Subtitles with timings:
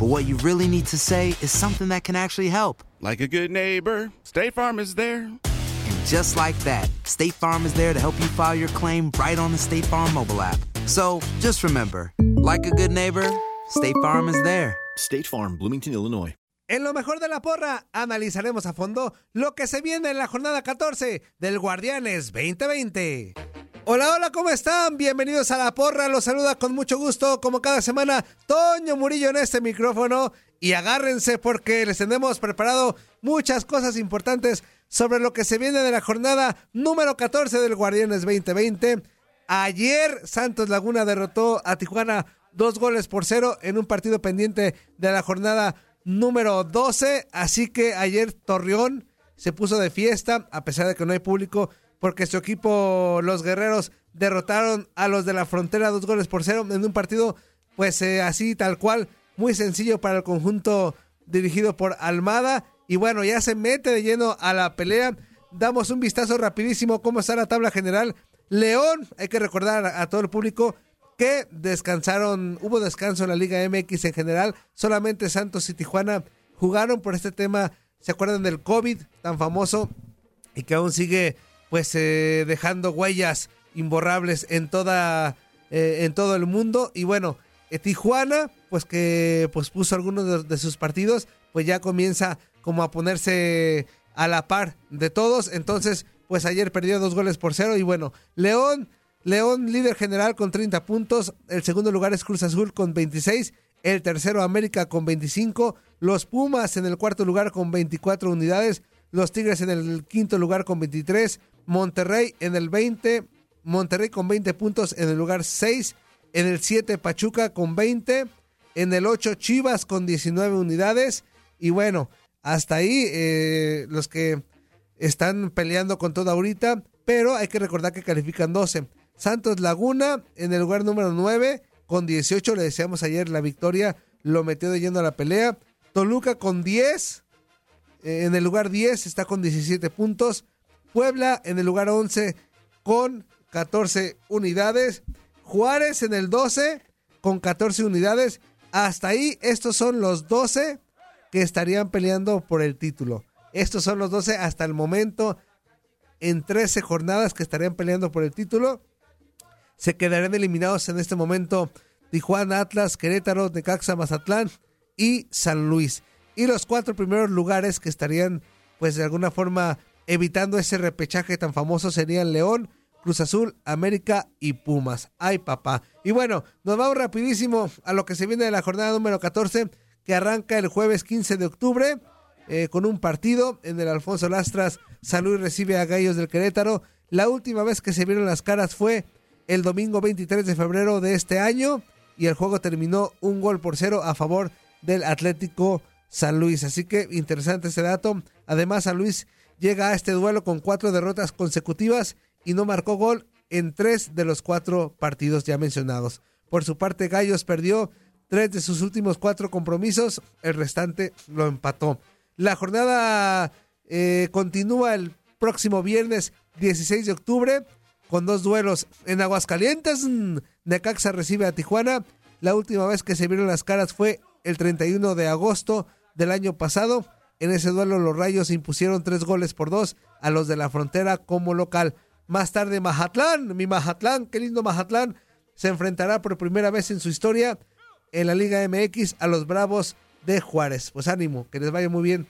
[0.00, 2.82] but what you really need to say is something that can actually help.
[3.00, 5.24] Like a good neighbor, State Farm is there.
[5.24, 9.38] And just like that, State Farm is there to help you file your claim right
[9.38, 10.58] on the State Farm mobile app.
[10.86, 13.30] So just remember, like a good neighbor,
[13.68, 14.74] State Farm is there.
[14.96, 16.34] State Farm, Bloomington, Illinois.
[16.66, 20.28] En lo mejor de la porra, analizaremos a fondo lo que se viene en la
[20.28, 23.49] jornada 14 del Guardianes 2020.
[23.86, 24.98] Hola, hola, ¿cómo están?
[24.98, 26.06] Bienvenidos a la porra.
[26.08, 30.32] Los saluda con mucho gusto, como cada semana, Toño Murillo en este micrófono.
[30.60, 35.90] Y agárrense porque les tenemos preparado muchas cosas importantes sobre lo que se viene de
[35.90, 39.02] la jornada número 14 del Guardianes 2020.
[39.48, 45.10] Ayer Santos Laguna derrotó a Tijuana dos goles por cero en un partido pendiente de
[45.10, 45.74] la jornada
[46.04, 47.28] número 12.
[47.32, 51.70] Así que ayer Torreón se puso de fiesta, a pesar de que no hay público,
[52.00, 56.66] porque su equipo, los guerreros, derrotaron a los de la frontera dos goles por cero
[56.68, 57.36] en un partido,
[57.76, 60.96] pues eh, así tal cual, muy sencillo para el conjunto
[61.26, 62.64] dirigido por Almada.
[62.88, 65.16] Y bueno, ya se mete de lleno a la pelea.
[65.52, 68.16] Damos un vistazo rapidísimo cómo está la tabla general.
[68.48, 70.74] León, hay que recordar a, a todo el público
[71.16, 76.24] que descansaron, hubo descanso en la Liga MX en general, solamente Santos y Tijuana
[76.54, 79.90] jugaron por este tema, ¿se acuerdan del COVID tan famoso
[80.54, 81.36] y que aún sigue
[81.70, 85.36] pues eh, dejando huellas imborrables en toda
[85.70, 86.92] eh, en todo el mundo.
[86.94, 87.38] Y bueno,
[87.70, 92.82] eh, Tijuana pues que pues puso algunos de, de sus partidos, pues ya comienza como
[92.82, 97.76] a ponerse a la par de todos, entonces pues ayer perdió dos goles por cero
[97.76, 98.88] y bueno, León
[99.22, 104.00] León líder general con 30 puntos, el segundo lugar es Cruz Azul con 26, el
[104.00, 109.60] tercero América con 25, los Pumas en el cuarto lugar con 24 unidades, los Tigres
[109.60, 111.38] en el quinto lugar con 23,
[111.70, 113.28] Monterrey en el 20,
[113.62, 115.94] Monterrey con 20 puntos en el lugar 6,
[116.32, 118.26] en el 7 Pachuca con 20,
[118.74, 121.22] en el 8 Chivas con 19 unidades
[121.60, 122.10] y bueno,
[122.42, 124.42] hasta ahí eh, los que
[124.98, 128.88] están peleando con todo ahorita, pero hay que recordar que califican 12.
[129.16, 132.56] Santos Laguna en el lugar número 9 con 18.
[132.56, 133.94] Le deseamos ayer la victoria.
[134.22, 135.56] Lo metió de lleno a la pelea.
[135.92, 137.22] Toluca con 10.
[138.02, 140.44] eh, en el lugar 10 está con 17 puntos.
[140.92, 142.36] Puebla en el lugar 11
[142.82, 145.02] con 14 unidades.
[145.42, 146.82] Juárez en el 12
[147.20, 148.40] con 14 unidades.
[148.72, 150.80] Hasta ahí estos son los 12
[151.30, 153.24] que estarían peleando por el título.
[153.52, 155.38] Estos son los 12 hasta el momento
[156.20, 158.82] en 13 jornadas que estarían peleando por el título
[159.80, 161.70] se quedarán eliminados en este momento
[162.10, 164.50] Tijuana, Atlas, Querétaro, Necaxa, Mazatlán
[164.94, 166.02] y San Luis.
[166.36, 168.42] Y los cuatro primeros lugares que estarían,
[168.78, 169.78] pues de alguna forma,
[170.10, 172.68] evitando ese repechaje tan famoso serían León,
[173.00, 175.12] Cruz Azul, América y Pumas.
[175.18, 175.82] Ay, papá.
[176.02, 179.70] Y bueno, nos vamos rapidísimo a lo que se viene de la jornada número 14,
[180.04, 181.98] que arranca el jueves 15 de octubre.
[182.48, 186.82] eh, con un partido en el Alfonso Lastras, San Luis recibe a Gallos del Querétaro.
[187.08, 189.04] La última vez que se vieron las caras fue
[189.46, 191.84] el domingo 23 de febrero de este año
[192.16, 194.50] y el juego terminó un gol por cero a favor
[194.82, 196.64] del Atlético San Luis.
[196.64, 198.20] Así que interesante ese dato.
[198.46, 199.28] Además, San Luis
[199.60, 204.24] llega a este duelo con cuatro derrotas consecutivas y no marcó gol en tres de
[204.24, 206.22] los cuatro partidos ya mencionados.
[206.48, 207.90] Por su parte, Gallos perdió
[208.28, 212.00] tres de sus últimos cuatro compromisos, el restante lo empató.
[212.36, 213.52] La jornada
[213.88, 217.66] eh, continúa el próximo viernes 16 de octubre
[218.08, 220.06] con dos duelos en Aguascalientes.
[220.64, 222.04] Necaxa recibe a Tijuana.
[222.40, 226.56] La última vez que se vieron las caras fue el 31 de agosto del año
[226.56, 227.06] pasado.
[227.40, 231.16] En ese duelo los Rayos impusieron tres goles por dos a los de la frontera
[231.16, 231.94] como local.
[232.26, 235.16] Más tarde Mazatlán, mi Mazatlán, qué lindo Mazatlán,
[235.54, 237.58] se enfrentará por primera vez en su historia
[238.12, 239.96] en la Liga MX a los Bravos
[240.26, 240.90] de Juárez.
[240.90, 242.26] Pues ánimo, que les vaya muy bien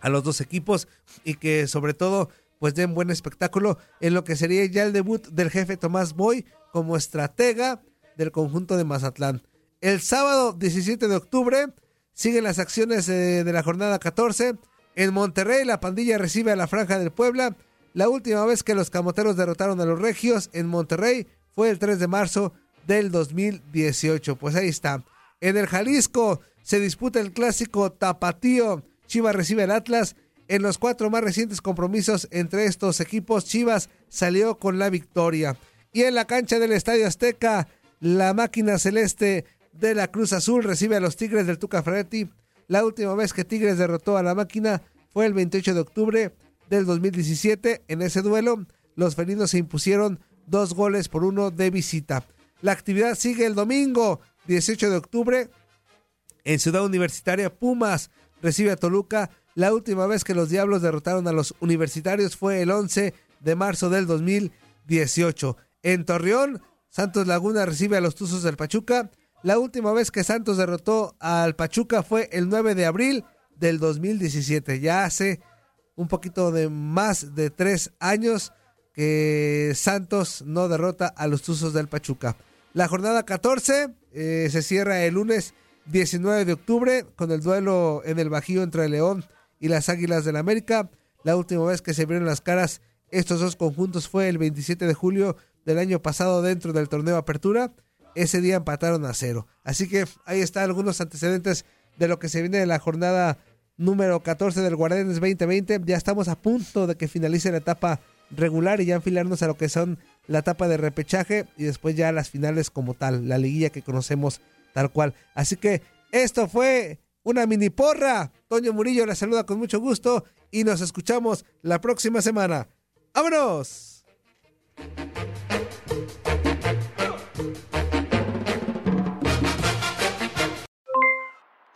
[0.00, 0.88] a los dos equipos
[1.22, 2.28] y que sobre todo
[2.58, 6.44] pues den buen espectáculo en lo que sería ya el debut del jefe Tomás Boy
[6.72, 7.82] como estratega
[8.16, 9.42] del conjunto de Mazatlán.
[9.80, 11.66] El sábado 17 de octubre
[12.14, 14.54] siguen las acciones de, de la jornada 14.
[14.96, 17.56] En Monterrey la pandilla recibe a la Franja del Puebla.
[17.92, 21.98] La última vez que los camoteros derrotaron a los regios en Monterrey fue el 3
[21.98, 22.52] de marzo
[22.86, 24.36] del 2018.
[24.36, 25.04] Pues ahí está.
[25.40, 28.82] En el Jalisco se disputa el clásico Tapatío.
[29.06, 30.16] Chivas recibe al Atlas.
[30.48, 35.56] En los cuatro más recientes compromisos entre estos equipos, Chivas salió con la victoria.
[35.92, 37.68] Y en la cancha del Estadio Azteca,
[38.00, 39.44] la máquina celeste
[39.78, 42.28] de la Cruz Azul recibe a los Tigres del Tuca Ferretti.
[42.68, 44.82] La última vez que Tigres derrotó a la máquina
[45.12, 46.34] fue el 28 de octubre
[46.70, 47.84] del 2017.
[47.88, 48.66] En ese duelo,
[48.96, 52.24] los felinos se impusieron dos goles por uno de visita.
[52.62, 55.50] La actividad sigue el domingo 18 de octubre
[56.44, 57.54] en Ciudad Universitaria.
[57.54, 58.10] Pumas
[58.42, 59.30] recibe a Toluca.
[59.54, 63.90] La última vez que los Diablos derrotaron a los universitarios fue el 11 de marzo
[63.90, 65.56] del 2018.
[65.82, 69.10] En Torreón, Santos Laguna recibe a los Tuzos del Pachuca.
[69.44, 74.80] La última vez que Santos derrotó al Pachuca fue el 9 de abril del 2017.
[74.80, 75.42] Ya hace
[75.96, 78.54] un poquito de más de tres años
[78.94, 82.38] que Santos no derrota a los Tuzos del Pachuca.
[82.72, 85.52] La jornada 14 eh, se cierra el lunes
[85.92, 89.26] 19 de octubre con el duelo en el Bajío entre León
[89.60, 90.90] y las Águilas del la América.
[91.22, 92.80] La última vez que se vieron las caras
[93.10, 95.36] estos dos conjuntos fue el 27 de julio
[95.66, 97.74] del año pasado dentro del torneo Apertura.
[98.14, 99.46] Ese día empataron a cero.
[99.62, 101.64] Así que ahí están algunos antecedentes
[101.96, 103.38] de lo que se viene de la jornada
[103.76, 105.80] número 14 del Guardianes 2020.
[105.84, 108.00] Ya estamos a punto de que finalice la etapa
[108.30, 112.12] regular y ya enfilarnos a lo que son la etapa de repechaje y después ya
[112.12, 114.40] las finales como tal, la liguilla que conocemos
[114.72, 115.14] tal cual.
[115.34, 118.32] Así que esto fue una mini porra.
[118.48, 122.68] Toño Murillo la saluda con mucho gusto y nos escuchamos la próxima semana.
[123.12, 123.93] ¡Vámonos!